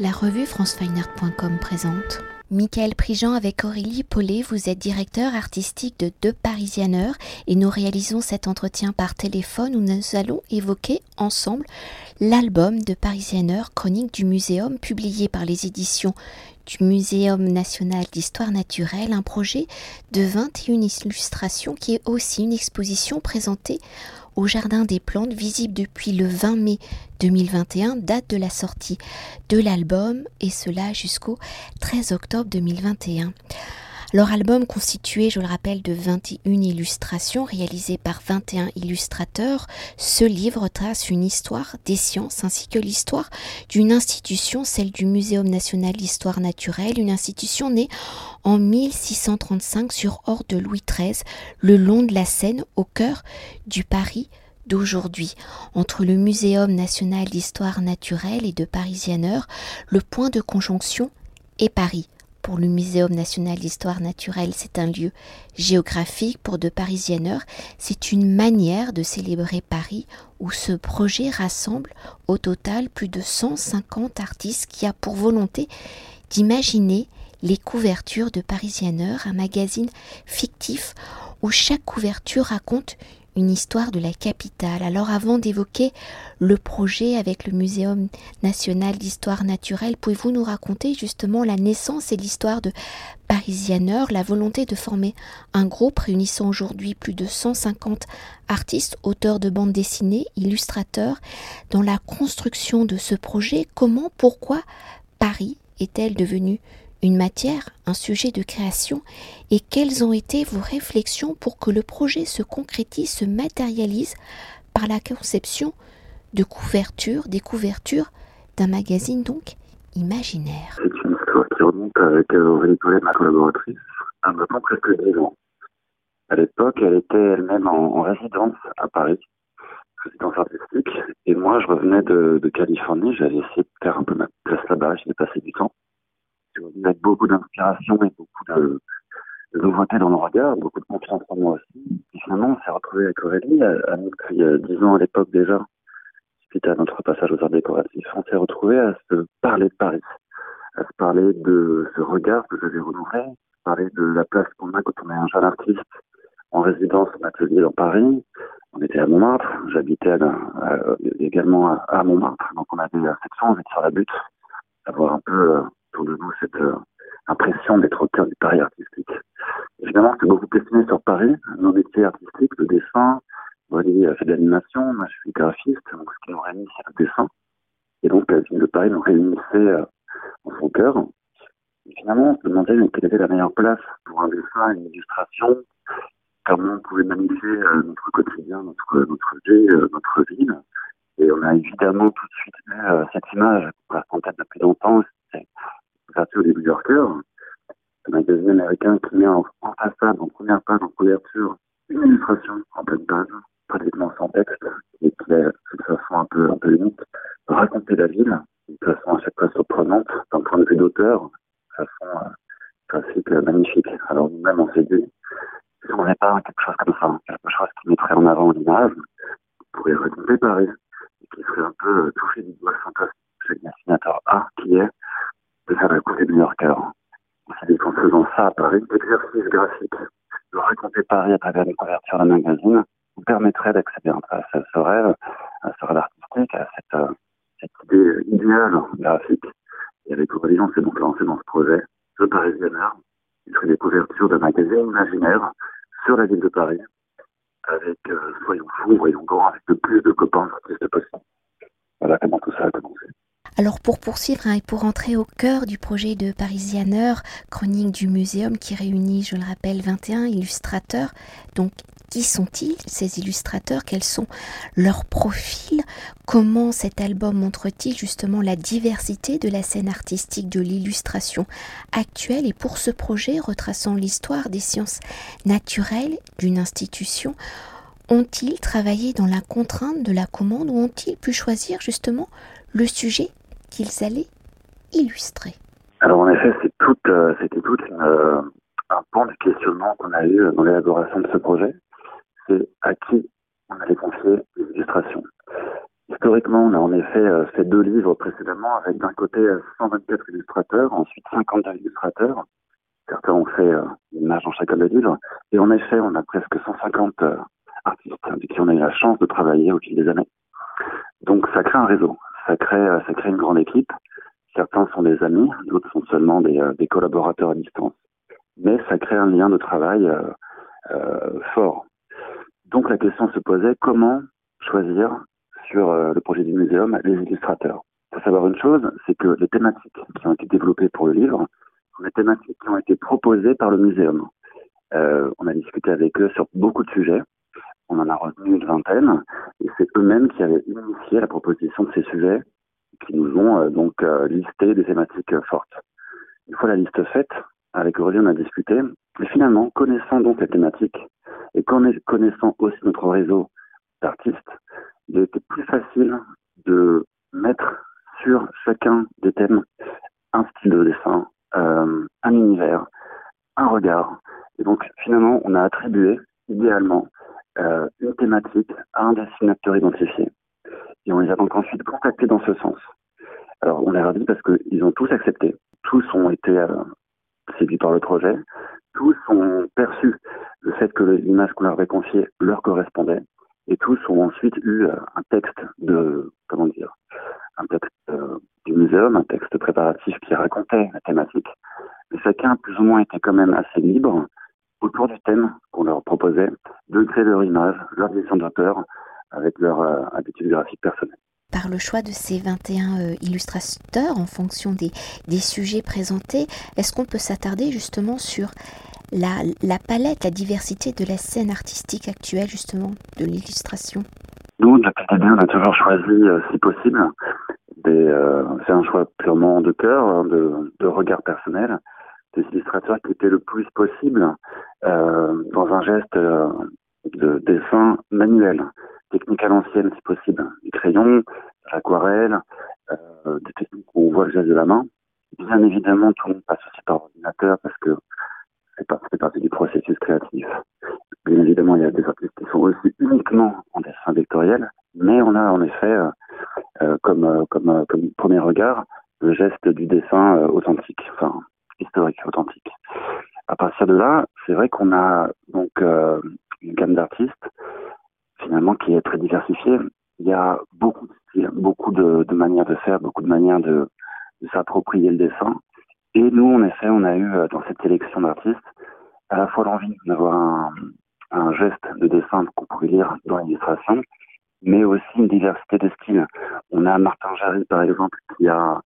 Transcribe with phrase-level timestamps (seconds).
[0.00, 2.20] La revue francefineart.com présente.
[2.52, 7.16] Michael Prigent avec Aurélie Paulet, vous êtes directeur artistique de Deux Parisianeurs
[7.48, 11.66] et nous réalisons cet entretien par téléphone où nous allons évoquer ensemble
[12.20, 16.14] l'album de Parisianeurs, chronique du muséum, publié par les éditions
[16.68, 19.66] du Muséum national d'histoire naturelle, un projet
[20.12, 23.80] de 21 illustrations qui est aussi une exposition présentée
[24.36, 26.78] au Jardin des Plantes, visible depuis le 20 mai
[27.20, 28.98] 2021, date de la sortie
[29.48, 31.38] de l'album, et cela jusqu'au
[31.80, 33.32] 13 octobre 2021.
[34.14, 39.66] Leur album constitué, je le rappelle, de 21 illustrations réalisées par 21 illustrateurs,
[39.98, 43.28] ce livre trace une histoire des sciences ainsi que l'histoire
[43.68, 47.90] d'une institution, celle du Muséum national d'histoire naturelle, une institution née
[48.44, 51.22] en 1635 sur Hors de Louis XIII,
[51.58, 53.22] le long de la Seine, au cœur
[53.66, 54.30] du Paris
[54.66, 55.34] d'aujourd'hui.
[55.74, 59.48] Entre le Muséum national d'histoire naturelle et de Parisianeur,
[59.86, 61.10] le point de conjonction
[61.58, 62.08] est Paris
[62.48, 65.12] pour le Muséum national d'histoire naturelle, c'est un lieu
[65.54, 66.38] géographique.
[66.38, 67.42] Pour de Parisienneurs,
[67.76, 70.06] c'est une manière de célébrer Paris
[70.40, 71.92] où ce projet rassemble
[72.26, 75.68] au total plus de 150 artistes qui a pour volonté
[76.30, 77.06] d'imaginer
[77.42, 79.90] les couvertures de Parisienneurs, un magazine
[80.24, 80.94] fictif
[81.42, 82.96] où chaque couverture raconte
[83.38, 84.82] une histoire de la capitale.
[84.82, 85.92] Alors avant d'évoquer
[86.40, 88.08] le projet avec le Muséum
[88.42, 92.72] national d'histoire naturelle, pouvez-vous nous raconter justement la naissance et l'histoire de
[93.28, 95.14] Parisianeur, la volonté de former
[95.52, 98.06] un groupe réunissant aujourd'hui plus de 150
[98.48, 101.20] artistes, auteurs de bandes dessinées, illustrateurs,
[101.70, 103.66] dans la construction de ce projet?
[103.74, 104.62] Comment, pourquoi
[105.18, 106.58] Paris est-elle devenue
[107.02, 109.02] une matière, un sujet de création
[109.50, 114.14] et quelles ont été vos réflexions pour que le projet se concrétise, se matérialise
[114.74, 115.72] par la conception
[116.34, 118.10] de couverture, des couvertures
[118.56, 119.54] d'un magazine donc
[119.94, 120.76] imaginaire?
[120.76, 123.76] C'est une histoire qui remonte avec Aurélie Paulet, ma collaboratrice,
[124.22, 125.34] à maintenant presque 10 ans.
[126.30, 129.18] À l'époque, elle était elle-même en, résidence à Paris,
[130.04, 130.90] résidence artistique,
[131.26, 134.96] et moi je revenais de, Californie, j'avais essayé de faire un peu ma place là-bas,
[134.96, 135.72] j'y passé du temps
[136.84, 138.80] avec beaucoup d'inspiration et beaucoup de,
[139.54, 142.02] de nouveautés dans nos regards, beaucoup de confiance en moi aussi.
[142.14, 145.64] Et finalement, on s'est retrouvé avec Aurélie, à, depuis dix ans à l'époque déjà,
[146.50, 148.06] suite à notre passage aux arts décoratifs.
[148.14, 150.00] On s'est retrouvé à se parler de Paris,
[150.76, 153.24] à se parler de ce regard que j'avais renouvelé,
[153.64, 155.80] parler de la place qu'on a quand on est un jeune artiste
[156.50, 158.24] en résidence en atelier dans Paris.
[158.72, 160.16] On était à Montmartre, j'habitais
[161.18, 162.90] également à, Montmartre, donc on avait
[163.22, 164.08] cette chance d'être sur la butte,
[164.86, 165.62] d'avoir un peu euh,
[166.04, 166.76] de nous cette euh,
[167.26, 169.10] impression d'être au cœur du Paris artistique.
[169.80, 173.20] Évidemment, c'est beaucoup questionné sur Paris, nos métiers artistiques, le dessin.
[173.70, 176.88] Aurélie a fait de l'animation, moi je suis graphiste, donc ce qui nous réunit, c'est
[176.88, 177.28] le dessin.
[178.02, 179.84] Et donc la ville de Paris nous réunissait euh,
[180.44, 180.96] en son cœur.
[181.86, 185.56] Et finalement, on se demandait quelle était la meilleure place pour un dessin, une illustration,
[186.46, 190.54] comment on pouvait magnifier euh, notre quotidien, notre, notre vie, notre ville?
[191.18, 193.70] Et on a évidemment tout de suite eu cette image
[194.08, 195.02] qu'on tête depuis longtemps,
[196.08, 197.10] c'est couverture des New Yorkers,
[198.06, 199.44] un magazine américain qui met en,
[199.78, 201.56] façade, en première page, en couverture,
[201.88, 203.26] une illustration en pleine page,
[203.68, 204.64] pratiquement sans texte,
[205.02, 207.00] et qui est de façon un peu, un peu unique,
[207.46, 211.84] raconter la ville, de façon à chaque fois surprenante, d'un point de vue d'auteur, de
[211.84, 212.28] façon euh,
[212.88, 213.86] graphique euh, magnifique.
[214.08, 215.12] Alors nous-mêmes, on s'est dit,
[215.84, 219.66] si on pas quelque chose comme ça, quelque chose qui mettrait en avant l'image, qui
[219.72, 220.68] pourrait raconter Paris,
[221.20, 223.14] et qui serait un peu euh, touché du doigt fantastique
[223.46, 224.88] chez le dessinateur A, qui est
[225.68, 226.74] de faire la course du New Yorker.
[227.66, 229.94] C'est qu'en faisant ça à Paris, l'exercice graphique
[230.52, 232.84] de raconter Paris à travers une couverture d'un magazine
[233.16, 235.14] vous permettrait d'accéder à ce rêve,
[235.62, 237.12] à ce rêve artistique, à cette, euh,
[237.84, 239.44] idée idéale graphique.
[240.06, 241.82] Et avec Aurélie, on s'est donc lancé dans ce projet,
[242.20, 242.96] de Parisienneur,
[243.44, 245.52] qui serait des couvertures d'un magazine imaginaire
[246.04, 246.80] sur la ville de Paris,
[247.64, 251.22] avec euh, Soyons fous, voyons grand, avec le plus de copains artistes possible.
[252.00, 253.06] Voilà comment tout ça a commencé.
[253.60, 258.06] Alors pour poursuivre hein, et pour entrer au cœur du projet de Parisianeur, chronique du
[258.06, 261.12] muséum qui réunit, je le rappelle, 21 illustrateurs,
[261.56, 261.72] donc
[262.08, 263.84] qui sont-ils ces illustrateurs?
[263.84, 264.28] Quels sont
[264.76, 265.82] leurs profils?
[266.24, 271.44] Comment cet album montre-t-il justement la diversité de la scène artistique de l'illustration
[271.90, 272.46] actuelle?
[272.46, 275.00] Et pour ce projet, retraçant l'histoire des sciences
[275.46, 277.34] naturelles d'une institution,
[278.08, 282.28] ont-ils travaillé dans la contrainte de la commande ou ont-ils pu choisir justement
[282.72, 283.30] le sujet
[283.70, 284.28] qu'ils allaient
[284.92, 285.54] illustrer.
[286.00, 286.52] Alors en effet,
[287.08, 288.42] euh, c'était tout euh,
[288.90, 291.74] un point de questionnement qu'on a eu dans l'élaboration de ce projet.
[292.46, 293.28] C'est à qui
[293.68, 295.22] on allait confier les illustrations.
[296.08, 299.40] Historiquement, on a en effet fait deux livres précédemment avec d'un côté
[299.78, 302.44] 124 illustrateurs, ensuite 52 illustrateurs.
[303.08, 303.70] Certains ont fait
[304.12, 305.18] une image dans chacun des livres.
[305.52, 307.14] Et en effet, on a presque 150
[307.84, 310.28] artistes avec qui on a eu la chance de travailler au fil des années.
[311.22, 312.16] Donc ça crée un réseau,
[312.48, 313.92] ça crée, ça crée une grande équipe.
[314.56, 317.92] Certains sont des amis, d'autres sont seulement des, des collaborateurs à distance.
[318.56, 320.22] Mais ça crée un lien de travail euh,
[320.90, 321.86] euh, fort.
[322.66, 324.20] Donc la question se posait comment
[324.60, 325.24] choisir
[325.68, 327.82] sur euh, le projet du muséum les illustrateurs?
[328.10, 331.12] Il faut savoir une chose, c'est que les thématiques qui ont été développées pour le
[331.12, 331.46] livre
[331.96, 334.28] sont des thématiques qui ont été proposées par le muséum.
[334.94, 337.20] Euh, on a discuté avec eux sur beaucoup de sujets.
[337.88, 339.22] On en a retenu une vingtaine,
[339.64, 342.42] et c'est eux-mêmes qui avaient initié la proposition de ces sujets,
[343.06, 345.74] qui nous ont euh, donc euh, listé des thématiques fortes.
[346.48, 347.30] Une fois la liste faite,
[347.72, 348.78] avec Aurélie, on a discuté,
[349.20, 350.98] et finalement, connaissant donc les thématiques,
[351.54, 353.48] et connaissant aussi notre réseau
[354.02, 354.36] d'artistes,
[355.08, 356.18] il était plus facile
[356.66, 357.84] de mettre
[358.22, 359.62] sur chacun des thèmes
[360.32, 361.26] un style de dessin,
[361.56, 362.86] euh, un univers,
[363.56, 364.20] un regard.
[364.58, 366.18] Et donc finalement, on a attribué
[366.48, 367.06] idéalement
[367.58, 370.28] euh, une thématique à un dessinateur identifié.
[371.06, 372.78] Et on les a donc ensuite contactés dans ce sens.
[373.60, 376.68] Alors on leur a dit parce qu'ils ont tous accepté, tous ont été euh,
[377.58, 378.36] séduits par le projet,
[378.94, 380.14] tous ont perçu
[380.60, 383.22] le fait que l'image qu'on leur avait confiée leur correspondait,
[383.68, 386.94] et tous ont ensuite eu euh, un texte de, comment dire,
[387.58, 391.48] un texte euh, du muséum, un texte préparatif qui racontait la thématique.
[392.10, 394.26] Mais chacun plus ou moins était quand même assez libre
[394.80, 396.50] autour du thème qu'on leur proposait
[396.88, 398.84] de créer leur image, leur dessin d'auteur
[399.30, 401.18] avec leur euh, habitude graphique personnelle.
[401.52, 404.90] Par le choix de ces 21 illustrateurs en fonction des,
[405.28, 406.46] des sujets présentés,
[406.76, 408.50] est-ce qu'on peut s'attarder justement sur
[409.12, 414.02] la, la, palette, la diversité de la scène artistique actuelle, justement, de l'illustration?
[414.60, 417.00] Nous, de la on a toujours choisi, euh, si possible,
[417.86, 421.78] euh, c'est un choix purement de cœur, hein, de, de, regard personnel,
[422.34, 424.34] des illustrateurs qui étaient le plus possible
[424.84, 426.48] euh, dans un geste euh,
[427.14, 428.62] de dessin manuel,
[429.10, 431.22] technique à l'ancienne si possible, du crayon,
[431.72, 432.40] l'aquarelle,
[432.90, 434.84] euh, des techniques où on voit le geste de la main.
[435.38, 437.96] Bien évidemment, tout le monde passe aussi par ordinateur parce que
[439.10, 440.46] fait partie du processus créatif.
[441.26, 445.20] Bien évidemment, il y a des artistes qui sont aussi uniquement en dessin vectoriel, mais
[445.22, 446.10] on a en effet, euh,
[446.82, 448.84] euh comme, euh, comme, euh, comme premier regard,
[449.20, 451.40] le geste du dessin authentique, enfin
[451.80, 452.70] historique, authentique.
[453.48, 457.48] À partir de là, c'est vrai qu'on a donc une gamme d'artistes
[458.40, 459.78] finalement qui est très diversifiée.
[460.20, 463.58] Il y a beaucoup de styles, beaucoup de, de manières de faire, beaucoup de manières
[463.58, 463.88] de,
[464.40, 465.56] de s'approprier le dessin.
[466.28, 468.58] Et nous, en effet, on a eu euh, dans cette sélection d'artistes
[469.30, 470.70] à la fois l'envie d'avoir
[471.30, 474.02] un, geste de dessin qu'on pourrait lire dans l'illustration,
[474.60, 476.26] mais aussi une diversité de styles.
[476.70, 478.78] On a Martin Jarry, par exemple, qui a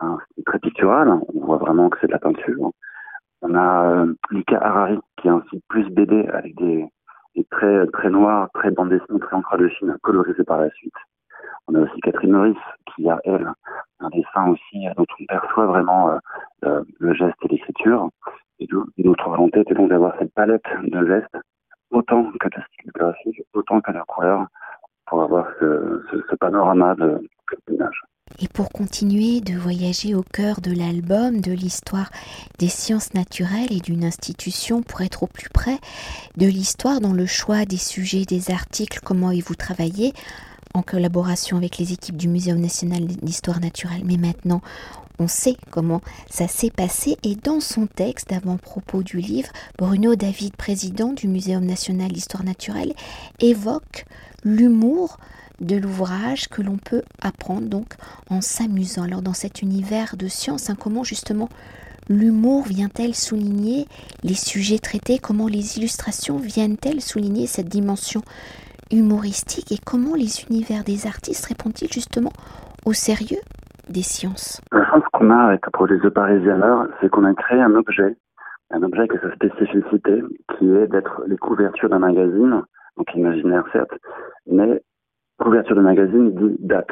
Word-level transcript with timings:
un 0.00 0.18
style 0.18 0.42
très 0.44 0.58
pictural. 0.58 1.08
On 1.32 1.46
voit 1.46 1.58
vraiment 1.58 1.90
que 1.90 1.98
c'est 2.00 2.08
de 2.08 2.12
la 2.12 2.18
peinture. 2.18 2.72
On 3.42 3.54
a 3.54 3.84
euh, 3.84 4.12
Lika 4.32 4.58
Harari, 4.58 4.98
qui 5.18 5.28
a 5.28 5.34
un 5.34 5.42
style 5.42 5.60
plus 5.68 5.88
BD 5.90 6.26
avec 6.32 6.56
des, 6.56 6.88
traits 7.52 7.92
très 7.92 8.10
noirs, 8.10 8.48
très 8.54 8.72
bande 8.72 8.88
dessinée, 8.88 9.20
très 9.20 9.36
encre 9.36 9.56
de 9.58 9.68
Chine, 9.68 9.96
colorisé 10.02 10.42
par 10.42 10.58
la 10.58 10.70
suite. 10.70 10.94
On 11.68 11.76
a 11.76 11.82
aussi 11.82 12.00
Catherine 12.00 12.32
Maurice, 12.32 12.56
qui 12.86 13.08
a, 13.08 13.20
elle, 13.22 13.48
un 14.00 14.08
dessin 14.08 14.48
aussi 14.48 14.88
dont 14.96 15.06
on 15.20 15.24
perçoit 15.26 15.66
vraiment 15.66 16.18
euh, 16.64 16.82
le 16.98 17.14
geste 17.14 17.36
et 17.42 17.48
l'écriture. 17.48 18.08
Et 18.58 18.68
notre 18.98 19.28
volonté 19.28 19.60
était 19.60 19.74
donc 19.74 19.88
d'avoir 19.88 20.14
cette 20.18 20.32
palette 20.34 20.62
de 20.84 21.06
gestes, 21.06 21.36
autant 21.90 22.30
que 22.38 22.48
de 22.48 22.62
style 22.62 22.92
graphique, 22.94 23.42
autant 23.54 23.80
que 23.80 23.92
de 23.92 24.00
couleurs, 24.06 24.46
pour 25.06 25.22
avoir 25.22 25.46
ce, 25.58 26.36
panorama 26.36 26.94
de 26.94 27.20
l'image. 27.68 28.02
Et 28.38 28.48
pour 28.48 28.70
continuer 28.70 29.40
de 29.40 29.58
voyager 29.58 30.14
au 30.14 30.22
cœur 30.22 30.60
de 30.60 30.70
l'album, 30.70 31.40
de 31.40 31.52
l'histoire 31.52 32.10
des 32.58 32.68
sciences 32.68 33.12
naturelles 33.12 33.72
et 33.72 33.80
d'une 33.80 34.04
institution 34.04 34.82
pour 34.82 35.00
être 35.00 35.24
au 35.24 35.26
plus 35.26 35.48
près 35.48 35.78
de 36.36 36.46
l'histoire 36.46 37.00
dans 37.00 37.12
le 37.12 37.26
choix 37.26 37.64
des 37.64 37.76
sujets, 37.76 38.24
des 38.24 38.50
articles, 38.50 39.00
comment 39.04 39.32
y 39.32 39.40
vous 39.40 39.56
travaillez, 39.56 40.12
en 40.74 40.82
collaboration 40.82 41.56
avec 41.56 41.78
les 41.78 41.92
équipes 41.92 42.16
du 42.16 42.28
Muséum 42.28 42.60
national 42.60 43.06
d'histoire 43.06 43.60
naturelle. 43.60 44.02
Mais 44.04 44.16
maintenant, 44.16 44.60
on 45.20 45.28
sait 45.28 45.56
comment 45.70 46.00
ça 46.30 46.48
s'est 46.48 46.70
passé 46.70 47.16
et 47.22 47.36
dans 47.36 47.60
son 47.60 47.86
texte 47.86 48.30
d'avant-propos 48.30 49.02
du 49.02 49.18
livre, 49.18 49.50
Bruno 49.78 50.16
David, 50.16 50.56
président 50.56 51.12
du 51.12 51.28
Muséum 51.28 51.64
national 51.64 52.10
d'histoire 52.10 52.42
naturelle, 52.42 52.94
évoque 53.38 54.06
l'humour 54.42 55.18
de 55.60 55.76
l'ouvrage 55.76 56.48
que 56.48 56.62
l'on 56.62 56.78
peut 56.78 57.02
apprendre 57.20 57.68
donc 57.68 57.94
en 58.30 58.40
s'amusant. 58.40 59.02
Alors 59.02 59.20
dans 59.20 59.34
cet 59.34 59.60
univers 59.60 60.16
de 60.16 60.26
science, 60.26 60.70
hein, 60.70 60.76
comment 60.78 61.04
justement 61.04 61.50
l'humour 62.08 62.64
vient-elle 62.64 63.14
souligner 63.14 63.86
les 64.22 64.34
sujets 64.34 64.78
traités, 64.78 65.18
comment 65.18 65.48
les 65.48 65.76
illustrations 65.76 66.38
viennent-elles 66.38 67.02
souligner 67.02 67.46
cette 67.46 67.68
dimension 67.68 68.22
humoristique? 68.90 69.70
Et 69.70 69.78
comment 69.78 70.14
les 70.14 70.44
univers 70.48 70.82
des 70.82 71.06
artistes 71.06 71.44
répondent-ils 71.44 71.92
justement 71.92 72.32
au 72.86 72.94
sérieux 72.94 73.40
des 73.90 74.02
sciences? 74.02 74.62
Chance 74.90 75.04
qu'on 75.12 75.30
a 75.30 75.36
avec 75.36 75.64
le 75.66 75.70
projet 75.70 75.98
The 76.00 76.08
Parisianer, 76.08 76.90
c'est 77.00 77.08
qu'on 77.10 77.24
a 77.24 77.32
créé 77.34 77.60
un 77.60 77.76
objet, 77.76 78.16
un 78.70 78.82
objet 78.82 79.02
avec 79.02 79.12
sa 79.20 79.32
spécificité, 79.34 80.20
qui 80.58 80.68
est 80.68 80.88
d'être 80.88 81.22
les 81.28 81.36
couvertures 81.36 81.88
d'un 81.88 82.00
magazine, 82.00 82.62
donc 82.96 83.14
imaginaire 83.14 83.64
certes, 83.72 83.92
mais 84.46 84.82
couverture 85.38 85.76
de 85.76 85.80
magazine 85.80 86.34
dit 86.34 86.56
date. 86.58 86.90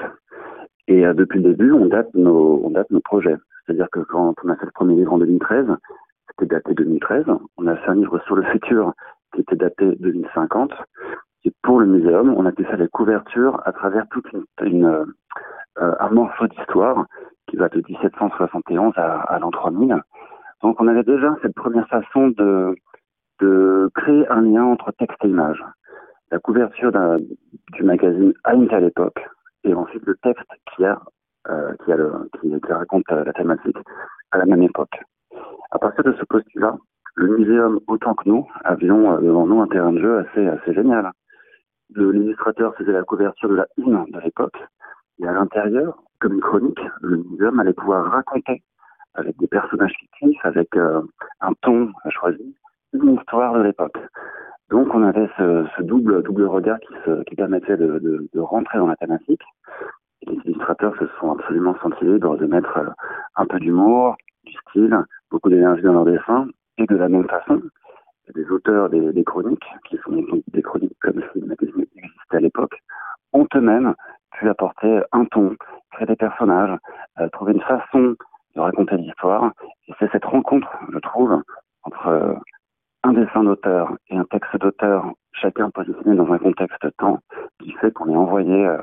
Et 0.86 1.04
euh, 1.04 1.12
depuis 1.12 1.42
le 1.42 1.50
début, 1.50 1.72
on 1.72 1.86
date 1.86 2.14
nos, 2.14 2.60
on 2.64 2.70
date 2.70 2.88
nos 2.90 3.00
projets. 3.00 3.36
C'est-à-dire 3.66 3.88
que 3.90 4.00
quand 4.00 4.34
on 4.44 4.48
a 4.48 4.54
fait 4.54 4.66
le 4.66 4.72
premier 4.72 4.94
livre 4.94 5.14
en 5.14 5.18
2013, 5.18 5.66
c'était 6.28 6.54
daté 6.54 6.74
2013. 6.74 7.24
On 7.56 7.66
a 7.66 7.74
fait 7.76 7.90
un 7.90 7.96
livre 7.96 8.20
sur 8.26 8.36
le 8.36 8.44
futur 8.44 8.92
qui 9.34 9.40
était 9.40 9.56
daté 9.56 9.96
2050. 9.98 10.72
Et 11.44 11.52
pour 11.62 11.80
le 11.80 11.86
muséum, 11.86 12.32
on 12.36 12.46
a 12.46 12.52
pu 12.52 12.64
faire 12.64 12.78
les 12.78 12.88
couvertures 12.88 13.60
à 13.64 13.72
travers 13.72 14.06
toute 14.10 14.26
une, 14.62 14.84
euh, 14.84 15.04
un 16.00 16.10
morceau 16.10 16.46
d'histoire 16.46 17.04
de 17.58 17.82
1771 17.88 18.92
à, 18.96 19.38
l'an 19.40 19.50
3000. 19.50 19.96
Donc 20.62 20.80
on 20.80 20.88
avait 20.88 21.02
déjà 21.02 21.34
cette 21.42 21.54
première 21.54 21.88
façon 21.88 22.28
de, 22.28 22.74
créer 23.94 24.28
un 24.28 24.42
lien 24.42 24.64
entre 24.64 24.92
texte 24.92 25.18
et 25.24 25.28
image. 25.28 25.62
La 26.30 26.38
couverture 26.38 26.92
du 27.72 27.82
magazine 27.82 28.32
à 28.44 28.54
une 28.54 28.68
telle 28.68 28.84
époque 28.84 29.24
et 29.64 29.74
ensuite 29.74 30.04
le 30.04 30.16
texte 30.22 30.50
qui 30.74 30.84
euh, 30.84 31.72
raconte 32.68 33.10
la 33.10 33.32
thématique 33.32 33.78
à 34.30 34.38
la 34.38 34.46
même 34.46 34.62
époque. 34.62 35.00
À 35.70 35.78
partir 35.78 36.04
de 36.04 36.12
ce 36.12 36.24
postulat, 36.24 36.76
le 37.14 37.36
muséum, 37.36 37.80
autant 37.88 38.14
que 38.14 38.28
nous, 38.28 38.46
avions 38.64 39.12
euh, 39.12 39.20
devant 39.20 39.46
nous 39.46 39.60
un 39.60 39.66
terrain 39.66 39.92
de 39.92 40.00
jeu 40.00 40.18
assez, 40.18 40.46
assez 40.46 40.72
génial. 40.72 41.10
L'illustrateur 41.96 42.74
faisait 42.76 42.92
la 42.92 43.02
couverture 43.02 43.48
de 43.48 43.56
la 43.56 43.66
une 43.76 44.04
de 44.10 44.20
l'époque, 44.20 44.56
et 45.18 45.26
à 45.26 45.32
l'intérieur, 45.32 46.02
comme 46.20 46.34
une 46.34 46.40
chronique, 46.40 46.80
le 47.00 47.18
muséum 47.18 47.58
allait 47.60 47.72
pouvoir 47.72 48.10
raconter 48.10 48.62
avec 49.14 49.36
des 49.38 49.46
personnages 49.46 49.94
fictifs, 49.98 50.44
avec 50.44 50.76
euh, 50.76 51.02
un 51.40 51.52
ton 51.62 51.92
choisi, 52.10 52.54
une 52.92 53.14
histoire 53.14 53.54
de 53.54 53.62
l'époque. 53.62 53.98
Donc 54.70 54.94
on 54.94 55.02
avait 55.02 55.28
ce, 55.36 55.82
double 55.82 56.22
double 56.22 56.44
regard 56.44 56.78
qui, 56.80 57.34
permettait 57.34 57.76
de, 57.76 58.28
rentrer 58.36 58.78
dans 58.78 58.86
la 58.86 58.96
thématique. 58.96 59.42
Les 60.26 60.34
illustrateurs 60.44 60.94
se 60.98 61.06
sont 61.18 61.32
absolument 61.32 61.74
sentis 61.80 62.04
libres 62.04 62.36
de 62.36 62.46
mettre 62.46 62.76
euh, 62.76 62.90
un 63.36 63.46
peu 63.46 63.58
d'humour, 63.58 64.16
du 64.44 64.52
style, 64.68 64.96
beaucoup 65.30 65.48
d'énergie 65.48 65.82
dans 65.82 65.92
leur 65.92 66.04
dessin, 66.04 66.48
et 66.76 66.86
de 66.86 66.96
la 66.96 67.08
même 67.08 67.28
façon, 67.28 67.62
des 68.34 68.44
auteurs 68.50 68.90
des, 68.90 69.12
des 69.12 69.24
chroniques, 69.24 69.64
qui 69.88 69.96
sont 69.98 70.12
des 70.48 70.62
chroniques 70.62 70.96
comme 71.00 71.22
si 71.32 71.40
le 71.40 71.46
magazine 71.46 71.86
existait 71.96 72.36
à 72.36 72.40
l'époque, 72.40 72.74
ont 73.32 73.46
eux-mêmes 73.54 73.94
pu 74.32 74.48
apporter 74.48 75.00
un 75.12 75.24
ton, 75.26 75.56
créer 75.98 76.06
des 76.06 76.16
personnages, 76.16 76.78
euh, 77.20 77.28
trouver 77.30 77.52
une 77.52 77.62
façon 77.62 78.14
de 78.54 78.60
raconter 78.60 78.96
l'histoire. 78.96 79.52
Et 79.88 79.92
c'est 79.98 80.10
cette 80.12 80.24
rencontre, 80.24 80.68
je 80.92 80.98
trouve, 80.98 81.42
entre 81.82 82.06
euh, 82.06 82.34
un 83.02 83.12
dessin 83.12 83.42
d'auteur 83.42 83.92
et 84.08 84.16
un 84.16 84.24
texte 84.24 84.56
d'auteur, 84.58 85.12
chacun 85.32 85.70
positionné 85.70 86.16
dans 86.16 86.32
un 86.32 86.38
contexte 86.38 86.86
temps, 86.98 87.18
qui 87.60 87.72
fait 87.72 87.92
qu'on 87.92 88.08
est 88.08 88.16
envoyé 88.16 88.66
euh, 88.66 88.78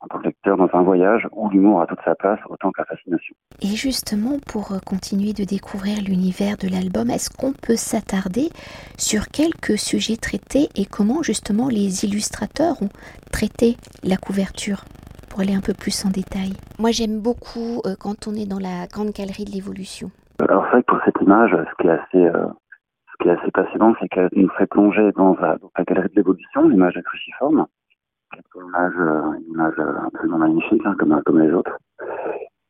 en 0.00 0.06
tant 0.06 0.18
que 0.18 0.24
lecteur 0.24 0.56
dans 0.56 0.68
un 0.74 0.82
voyage 0.82 1.26
où 1.32 1.48
l'humour 1.48 1.80
a 1.80 1.86
toute 1.86 2.02
sa 2.04 2.14
place 2.14 2.38
autant 2.48 2.70
que 2.70 2.82
la 2.82 2.84
fascination. 2.84 3.34
Et 3.62 3.74
justement, 3.74 4.38
pour 4.46 4.68
continuer 4.84 5.32
de 5.32 5.44
découvrir 5.44 6.02
l'univers 6.02 6.56
de 6.58 6.68
l'album, 6.68 7.08
est-ce 7.08 7.30
qu'on 7.30 7.52
peut 7.52 7.76
s'attarder 7.76 8.50
sur 8.98 9.28
quelques 9.28 9.78
sujets 9.78 10.16
traités 10.16 10.68
et 10.76 10.84
comment 10.84 11.22
justement 11.22 11.68
les 11.68 12.04
illustrateurs 12.04 12.82
ont 12.82 12.90
traité 13.32 13.76
la 14.02 14.18
couverture? 14.18 14.84
Pour 15.34 15.42
aller 15.42 15.56
un 15.56 15.60
peu 15.60 15.74
plus 15.74 16.06
en 16.06 16.10
détail. 16.10 16.52
Moi, 16.78 16.92
j'aime 16.92 17.18
beaucoup 17.18 17.82
euh, 17.86 17.96
quand 17.98 18.28
on 18.28 18.34
est 18.34 18.46
dans 18.46 18.60
la 18.60 18.86
grande 18.86 19.10
galerie 19.10 19.44
de 19.44 19.50
l'évolution. 19.50 20.12
Alors, 20.38 20.62
c'est 20.66 20.70
vrai 20.70 20.82
que 20.82 20.92
pour 20.94 21.00
cette 21.04 21.20
image, 21.20 21.50
ce 21.50 21.82
qui 21.82 21.88
est 21.88 21.90
assez, 21.90 22.24
euh, 22.24 22.46
ce 23.10 23.14
qui 23.18 23.28
est 23.28 23.32
assez 23.32 23.50
passionnant, 23.50 23.96
c'est 24.00 24.08
qu'elle 24.08 24.28
nous 24.36 24.48
fait 24.50 24.68
plonger 24.68 25.10
dans 25.16 25.34
la, 25.40 25.58
galerie 25.88 26.08
de 26.10 26.14
l'évolution, 26.14 26.68
l'image 26.68 26.94
de 26.94 27.00
cruciforme. 27.00 27.66
Une 28.54 28.62
image, 28.62 28.92
euh, 28.96 29.32
une 29.40 29.54
image 29.54 29.74
absolument 30.06 30.38
magnifique, 30.38 30.82
hein, 30.84 30.94
comme, 31.00 31.20
comme 31.26 31.40
les 31.40 31.52
autres. 31.52 31.78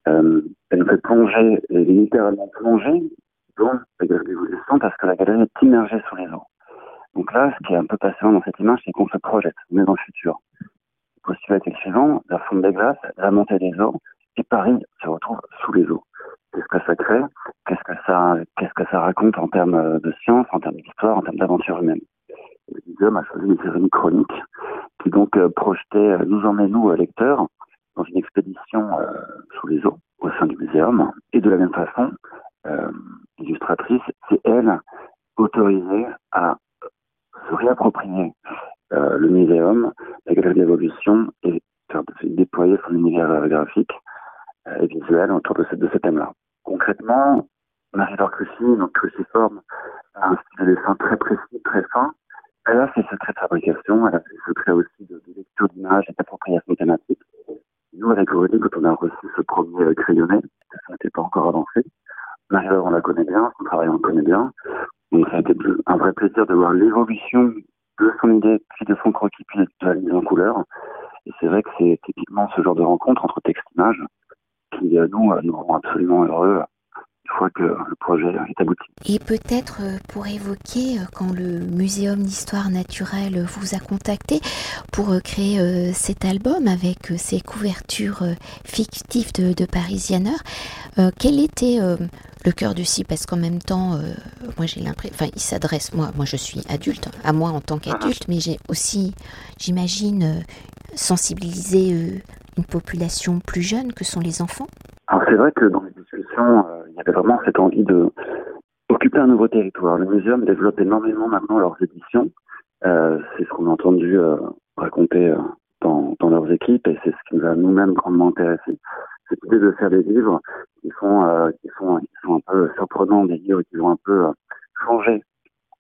elle 0.07 0.79
nous 0.79 0.87
fait 0.87 1.03
plonger, 1.03 1.61
et 1.69 1.85
littéralement 1.85 2.49
plonger 2.49 3.03
dans 3.59 3.75
la 4.01 4.07
galerie 4.07 4.25
de 4.25 4.31
l'évolution 4.31 4.79
parce 4.79 4.97
que 4.97 5.07
la 5.07 5.17
galerie 5.17 5.43
est 5.43 5.63
immergée 5.63 6.01
sous 6.09 6.17
les 6.17 6.29
eaux. 6.29 6.47
Donc 7.15 7.31
là, 7.35 7.55
ce 7.59 7.67
qui 7.67 7.75
est 7.75 7.77
un 7.77 7.85
peu 7.85 7.99
passionnant 7.99 8.39
dans 8.39 8.43
cette 8.43 8.59
image, 8.59 8.81
c'est 8.87 8.93
qu'on 8.93 9.07
se 9.09 9.19
projette, 9.19 9.55
on 9.71 9.83
est 9.83 9.85
dans 9.85 9.93
le 9.93 10.05
futur 10.07 10.41
postulat 11.25 11.59
est 11.59 11.67
le 11.67 11.77
suivant, 11.77 12.23
la 12.29 12.39
fonte 12.41 12.63
des 12.63 12.73
glaces, 12.73 12.97
la 13.17 13.31
montée 13.31 13.59
des 13.59 13.73
eaux, 13.81 14.01
et 14.37 14.43
Paris 14.43 14.79
se 15.03 15.09
retrouve 15.09 15.41
sous 15.61 15.73
les 15.73 15.85
eaux. 15.91 16.05
Qu'est-ce 16.53 16.69
que 16.69 16.87
ça 16.87 16.95
crée? 16.95 17.23
Qu'est-ce 17.67 17.83
que 17.83 17.95
ça, 18.07 18.37
qu'est-ce 18.57 18.75
que 18.75 18.89
ça 18.91 19.01
raconte 19.01 19.37
en 19.39 19.49
termes 19.49 19.99
de 20.01 20.13
science, 20.23 20.47
en 20.53 20.61
termes 20.61 20.77
d'histoire, 20.77 21.19
en 21.19 21.23
termes 21.23 21.37
d'aventure 21.37 21.81
humaine 21.81 22.01
muséum 22.87 23.17
a 23.17 23.25
choisi 23.25 23.47
une 23.47 23.59
série 23.59 23.91
chronique 23.91 24.33
qui 25.03 25.11
donc 25.11 25.37
euh, 25.37 25.49
projetait, 25.51 25.99
euh, 25.99 26.25
nous 26.27 26.45
emmène 26.45 26.71
nous, 26.71 26.91
lecteurs, 26.93 27.47
dans 27.97 28.05
une 28.05 28.17
expédition 28.17 28.99
euh, 28.99 29.07
sous 29.59 29.67
les 29.69 29.85
eaux 29.87 29.99
au 30.19 30.31
sein 30.33 30.47
du 30.47 30.57
muséum. 30.57 31.13
Et 31.33 31.41
de 31.41 31.51
la 31.51 31.57
même 31.57 31.73
façon, 31.73 32.13
l'illustratrice, 33.39 34.03
c'est 34.31 34.41
elle 34.45 34.81
autorisée 35.37 36.07
à 36.33 36.57
se 37.49 37.55
réapproprier 37.55 38.33
euh, 38.93 39.19
le 39.19 39.29
muséum, 39.29 39.93
d'évolution 40.53 41.31
et 41.43 41.63
déployer 42.23 42.79
son 42.87 42.95
univers 42.95 43.49
graphique 43.49 43.93
euh, 44.67 44.77
et 44.81 44.87
visuel 44.87 45.31
autour 45.31 45.55
de 45.57 45.65
ce, 45.71 45.77
de 45.77 45.89
ce 45.93 45.99
thème-là. 45.99 46.33
Concrètement, 46.65 47.47
Marie-Laure 47.95 48.31
Crucy, 48.33 48.79
donc 48.79 48.93
cruciforme, 48.93 49.61
a 50.15 50.31
un 50.31 50.37
style 50.37 50.67
de 50.67 50.75
dessin 50.75 50.95
très 50.97 51.17
précis, 51.17 51.63
très 51.65 51.83
fin. 51.93 52.13
Elle 52.67 52.81
a 52.81 52.93
ses 52.95 53.03
secrets 53.03 53.33
de 53.35 53.39
fabrication, 53.39 54.09
elle 54.09 54.17
a 54.17 54.21
ses 54.21 54.39
secrets 54.47 54.73
aussi 54.73 55.07
de, 55.09 55.21
lecture 55.37 55.69
d'images 55.69 56.05
et 56.09 56.15
d'appropriation 56.17 56.75
thématique. 56.75 57.21
Nous, 57.93 58.11
avec 58.11 58.33
Aurélie, 58.33 58.59
quand 58.59 58.77
on 58.81 58.85
a 58.85 58.93
reçu 58.93 59.27
ce 59.37 59.43
premier 59.43 59.85
euh, 59.85 59.95
crayonné, 59.95 60.41
ça 60.73 60.93
n'était 60.93 61.11
pas 61.11 61.23
encore 61.23 61.49
avancé. 61.49 61.85
Marie-Laure, 62.51 62.87
on 62.87 62.91
la 62.91 63.01
connaît 63.01 63.25
bien, 63.25 63.53
son 63.59 63.65
travail, 63.65 63.89
on 63.89 63.95
le 63.95 63.99
connaît 63.99 64.23
bien. 64.23 64.51
Donc, 65.13 65.29
ça 65.29 65.37
a 65.37 65.41
été 65.41 65.55
un 65.87 65.97
vrai 65.97 66.13
plaisir 66.13 66.47
de 66.47 66.55
voir 66.55 66.73
l'évolution 66.73 67.53
de 68.01 68.13
son 68.21 68.31
idée, 68.31 68.61
puis 68.71 68.87
de 68.87 68.97
son 69.03 69.13
croquis, 69.13 69.44
Et 71.27 71.31
c'est 71.41 71.47
vrai 71.47 71.63
que 71.63 71.71
c'est 71.79 71.99
typiquement 72.05 72.49
ce 72.57 72.63
genre 72.63 72.75
de 72.75 72.83
rencontre 72.83 73.25
entre 73.25 73.41
texte 73.43 73.63
et 73.71 73.81
image 73.81 74.03
qui, 74.79 74.99
euh, 74.99 75.09
nous, 75.11 75.33
euh, 75.33 75.41
nous 75.43 75.57
rend 75.57 75.77
absolument 75.77 76.25
heureux 76.25 76.63
fois 77.37 77.51
que 77.51 77.63
le 77.63 77.95
projet 78.01 78.27
est 78.27 78.61
abouti. 78.61 78.85
Et 79.07 79.19
peut-être 79.19 79.81
euh, 79.83 79.99
pour 80.09 80.27
évoquer 80.27 80.99
quand 81.15 81.33
le 81.33 81.61
Muséum 81.61 82.23
d'histoire 82.23 82.71
naturelle 82.71 83.45
vous 83.45 83.75
a 83.75 83.79
contacté 83.79 84.41
pour 84.93 85.21
créer 85.23 85.93
cet 85.93 86.25
album 86.25 86.67
avec 86.69 87.13
ses 87.17 87.41
couvertures 87.41 88.23
fictives 88.65 89.33
de, 89.33 89.53
de 89.53 89.67
Parisianeur, 89.67 90.39
quel 91.19 91.41
était 91.41 91.79
le 92.45 92.53
cœur 92.53 92.75
du 92.75 92.85
si 92.85 93.05
parce 93.05 93.27
qu'en 93.27 93.37
même 93.37 93.59
temps, 93.59 93.95
euh, 93.95 94.13
moi 94.59 94.67
j'ai 94.67 94.81
l'impression, 94.81 95.15
enfin 95.15 95.31
il 95.35 95.41
s'adresse, 95.41 95.95
moi, 95.95 96.11
moi 96.15 96.25
je 96.25 96.37
suis 96.37 96.61
adulte, 96.69 97.09
à 97.25 97.33
moi 97.33 97.51
en 97.51 97.61
tant 97.61 97.79
qu'adulte, 97.79 98.29
mais 98.29 98.39
j'ai 98.39 98.59
aussi, 98.69 99.15
j'imagine, 99.59 100.23
euh, 100.23 100.41
sensibiliser 100.95 101.95
euh, 101.95 102.19
une 102.59 102.65
population 102.65 103.41
plus 103.41 103.63
jeune 103.63 103.93
que 103.93 104.05
sont 104.05 104.21
les 104.21 104.43
enfants. 104.43 104.67
Alors 105.07 105.23
c'est 105.27 105.35
vrai 105.35 105.53
que 105.53 105.65
dans 105.67 105.83
les 105.83 105.91
discussions, 105.93 106.67
il 106.95 106.99
y 106.99 107.01
avait 107.01 107.13
vraiment 107.13 107.41
cette 107.45 107.59
envie 107.59 107.85
de 107.85 108.11
occuper 108.89 109.19
un 109.19 109.27
nouveau 109.27 109.49
territoire. 109.49 109.99
Le 109.99 110.07
muséum 110.07 110.45
développe 110.45 110.81
énormément 110.81 111.29
maintenant 111.29 111.59
leurs 111.59 111.77
éditions. 111.83 112.31
c'est 112.83 113.45
ce 113.45 113.49
qu'on 113.51 113.67
a 113.67 113.71
entendu 113.71 114.19
raconter 114.77 115.35
dans, 115.81 116.15
dans, 116.21 116.31
leurs 116.31 116.51
équipes 116.51 116.87
et 116.87 116.99
c'est 117.03 117.11
ce 117.11 117.29
qui 117.29 117.37
nous 117.37 117.47
a 117.47 117.55
nous-mêmes 117.55 117.95
grandement 117.95 118.29
intéressés 118.29 118.79
cette 119.29 119.43
idée 119.45 119.59
de 119.59 119.73
faire 119.73 119.91
des 119.91 120.03
livres 120.03 120.41
qui 120.81 120.91
sont 121.01 121.25
euh, 121.25 121.51
qui 121.61 121.69
sont 121.79 121.99
qui 121.99 122.09
sont 122.23 122.37
un 122.37 122.41
peu 122.47 122.71
surprenants, 122.75 123.25
des 123.25 123.39
livres 123.39 123.63
qui 123.63 123.77
vont 123.77 123.91
un 123.91 123.99
peu 124.05 124.27
euh, 124.27 124.33
changer 124.85 125.23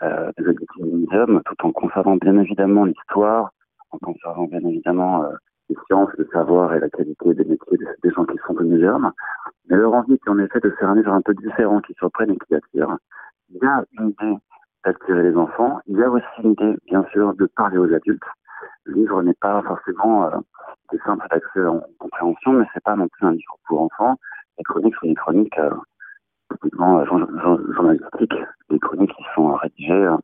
euh, 0.02 0.30
des 0.38 0.46
objectifs 0.48 0.84
du 0.84 0.90
muséum, 0.90 1.42
tout 1.44 1.66
en 1.66 1.72
conservant 1.72 2.16
bien 2.16 2.38
évidemment 2.38 2.84
l'histoire, 2.84 3.50
en 3.90 3.98
conservant 3.98 4.44
bien 4.44 4.60
évidemment 4.60 5.24
euh, 5.24 5.34
les 5.68 5.76
sciences, 5.86 6.10
le 6.18 6.28
savoir 6.32 6.74
et 6.74 6.80
la 6.80 6.88
qualité 6.90 7.34
des 7.34 7.44
métiers 7.44 7.78
des, 8.02 8.10
gens 8.10 8.24
qui 8.24 8.38
sont 8.46 8.56
au 8.56 8.62
muséum. 8.62 9.12
Mais 9.68 9.76
leur 9.76 9.94
envie, 9.94 10.18
c'est 10.22 10.30
en 10.30 10.38
effet 10.38 10.60
de 10.60 10.70
faire 10.70 10.90
un 10.90 10.96
livre 10.96 11.12
un 11.12 11.22
peu 11.22 11.34
différent, 11.34 11.80
qui 11.80 11.94
surprenne 11.94 12.30
et 12.30 12.38
qui 12.46 12.54
attire. 12.54 12.96
Il 13.50 13.56
y 13.62 13.66
a 13.66 13.84
une 13.98 14.10
idée 14.10 14.36
d'attirer 14.84 15.22
les 15.22 15.36
enfants. 15.36 15.80
Il 15.86 15.96
y 15.96 16.02
a 16.02 16.10
aussi 16.10 16.26
une 16.42 16.52
idée, 16.52 16.76
bien 16.86 17.04
sûr, 17.12 17.34
de 17.34 17.46
parler 17.46 17.78
aux 17.78 17.92
adultes. 17.92 18.22
Le 18.84 18.94
livre 18.94 19.22
n'est 19.22 19.34
pas 19.40 19.62
forcément 19.62 20.26
euh, 20.26 20.36
des 20.92 20.98
simple 20.98 21.26
d'accès 21.30 21.64
en 21.64 21.82
compréhension, 21.98 22.52
mais 22.52 22.66
c'est 22.72 22.82
pas 22.82 22.96
non 22.96 23.08
plus 23.08 23.26
un 23.26 23.32
livre 23.32 23.56
pour 23.66 23.82
enfants. 23.82 24.16
Les 24.58 24.64
chroniques 24.64 24.94
sont 24.96 25.06
des 25.06 25.14
chroniques 25.14 25.58
euh, 25.58 25.70
typiquement 26.52 27.00
euh, 27.00 27.04
journalistiques, 27.04 28.34
des 28.70 28.78
chroniques 28.78 29.14
qui 29.16 29.24
sont 29.34 29.54
rédigées 29.54 29.92
euh, 29.92 30.16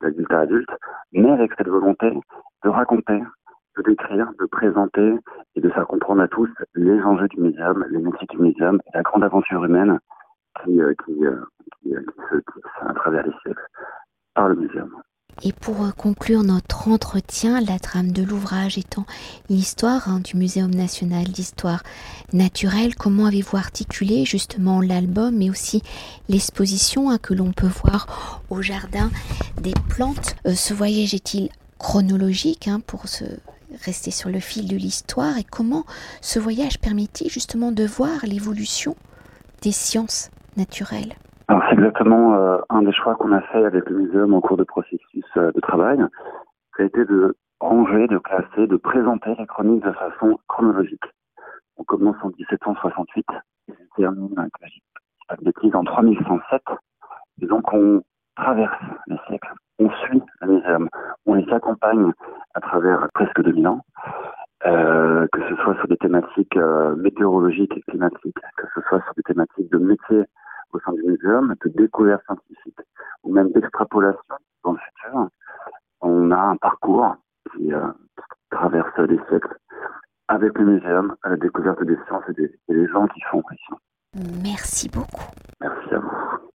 d'adulte 0.00 0.32
à 0.32 0.40
adulte, 0.40 0.70
mais 1.12 1.30
avec 1.30 1.52
cette 1.56 1.68
volonté 1.68 2.10
de 2.64 2.68
raconter, 2.68 3.22
de 3.76 3.82
décrire, 3.82 4.30
de 4.38 4.46
présenter 4.46 5.14
et 5.54 5.60
de 5.60 5.68
faire 5.70 5.86
comprendre 5.86 6.22
à 6.22 6.28
tous 6.28 6.48
les 6.74 7.00
enjeux 7.02 7.28
du 7.28 7.40
muséum, 7.40 7.84
les 7.90 7.98
métiers 7.98 8.26
du 8.30 8.38
muséum, 8.38 8.80
la 8.94 9.02
grande 9.02 9.24
aventure 9.24 9.64
humaine 9.64 9.98
qui, 10.62 10.80
euh, 10.80 10.94
euh, 11.20 11.44
qui 11.82 11.90
se 11.90 12.36
tisse 12.36 12.72
à 12.80 12.92
travers 12.94 13.26
les 13.26 13.32
siècles 13.42 13.66
par 14.34 14.48
le 14.48 14.56
muséum. 14.56 14.90
Et 15.44 15.52
pour 15.52 15.82
euh, 15.82 15.90
conclure 15.96 16.44
notre 16.44 16.88
entretien, 16.88 17.60
la 17.60 17.78
trame 17.78 18.12
de 18.12 18.22
l'ouvrage 18.22 18.78
étant 18.78 19.06
l'histoire 19.48 20.08
hein, 20.08 20.20
du 20.20 20.36
Muséum 20.36 20.70
national 20.70 21.24
d'histoire 21.24 21.82
naturelle, 22.32 22.94
comment 22.94 23.26
avez-vous 23.26 23.56
articulé 23.56 24.24
justement 24.24 24.80
l'album 24.80 25.36
mais 25.36 25.50
aussi 25.50 25.82
l'exposition 26.28 27.10
hein, 27.10 27.18
que 27.18 27.34
l'on 27.34 27.52
peut 27.52 27.70
voir 27.82 28.42
au 28.50 28.62
jardin 28.62 29.10
des 29.60 29.74
plantes? 29.88 30.36
Euh, 30.46 30.52
Ce 30.54 30.74
voyage 30.74 31.14
est-il 31.14 31.48
chronologique 31.78 32.68
hein, 32.68 32.80
pour 32.86 33.08
se 33.08 33.24
rester 33.84 34.10
sur 34.10 34.30
le 34.30 34.40
fil 34.40 34.68
de 34.68 34.76
l'histoire 34.76 35.38
et 35.38 35.44
comment 35.44 35.84
ce 36.20 36.38
voyage 36.38 36.78
permet-il 36.80 37.30
justement 37.30 37.72
de 37.72 37.84
voir 37.84 38.24
l'évolution 38.24 38.96
des 39.62 39.72
sciences 39.72 40.30
naturelles 40.56 41.14
c'est 41.68 41.74
exactement 41.74 42.34
euh, 42.34 42.58
un 42.68 42.82
des 42.82 42.92
choix 42.92 43.14
qu'on 43.14 43.32
a 43.32 43.40
fait 43.40 43.64
avec 43.64 43.88
le 43.88 43.96
muséum 43.96 44.34
en 44.34 44.40
cours 44.40 44.56
de 44.56 44.64
processus 44.64 45.24
euh, 45.36 45.52
de 45.52 45.60
travail. 45.60 45.98
Ça 46.76 46.82
a 46.82 46.86
été 46.86 47.04
de 47.04 47.36
ranger, 47.60 48.06
de 48.08 48.18
classer, 48.18 48.66
de 48.66 48.76
présenter 48.76 49.34
les 49.38 49.46
chroniques 49.46 49.84
de 49.84 49.92
façon 49.92 50.38
chronologique. 50.48 51.04
On 51.76 51.84
commence 51.84 52.16
en 52.22 52.28
1768 52.38 53.26
et 53.68 53.72
on 53.72 53.96
termine, 53.96 54.34
pas 55.28 55.36
de 55.36 55.44
bêtises, 55.44 55.74
en 55.74 55.84
3107. 55.84 56.62
Et 57.40 57.46
donc 57.46 57.72
on 57.72 58.02
traverse 58.36 58.76
les 59.06 59.18
siècles, 59.26 59.52
on 59.78 59.90
suit 59.90 60.22
le 60.40 60.48
muséum, 60.48 60.88
on 61.26 61.34
les 61.34 61.52
accompagne 61.52 62.12
à 62.54 62.60
travers 62.60 63.08
presque 63.14 63.40
2000 63.42 63.68
ans, 63.68 63.84
euh, 64.66 65.26
que 65.32 65.40
ce 65.48 65.56
soit 65.62 65.74
sur 65.76 65.88
des 65.88 65.96
thématiques 65.96 66.56
euh, 66.56 66.94
météorologiques 66.96 67.76
et 67.76 67.82
climatiques, 67.82 68.36
que 68.56 68.66
ce 68.74 68.80
soit 68.88 69.02
sur 69.02 69.14
des 69.14 69.22
thématiques 69.22 69.70
de 69.70 69.78
métier 69.78 70.24
au 70.72 70.80
sein 70.80 70.92
du 70.92 71.02
muséum, 71.02 71.54
de 71.64 71.68
découverte 71.70 72.22
scientifique 72.24 72.78
ou 73.24 73.32
même 73.32 73.50
d'extrapolation 73.52 74.20
dans 74.64 74.72
le 74.72 74.78
futur. 74.78 75.28
On 76.00 76.30
a 76.30 76.38
un 76.38 76.56
parcours 76.56 77.16
qui, 77.52 77.72
euh, 77.72 77.88
traverse 78.50 78.96
les 78.98 79.18
siècles 79.28 79.56
avec 80.28 80.56
le 80.58 80.64
muséum 80.64 81.16
à 81.22 81.30
la 81.30 81.36
découverte 81.36 81.82
des 81.84 81.96
sciences 82.06 82.24
et 82.28 82.50
des, 82.68 82.86
gens 82.88 83.06
qui 83.08 83.20
font 83.30 83.42
pression. 83.42 83.76
Merci 84.42 84.88
beaucoup. 84.88 85.30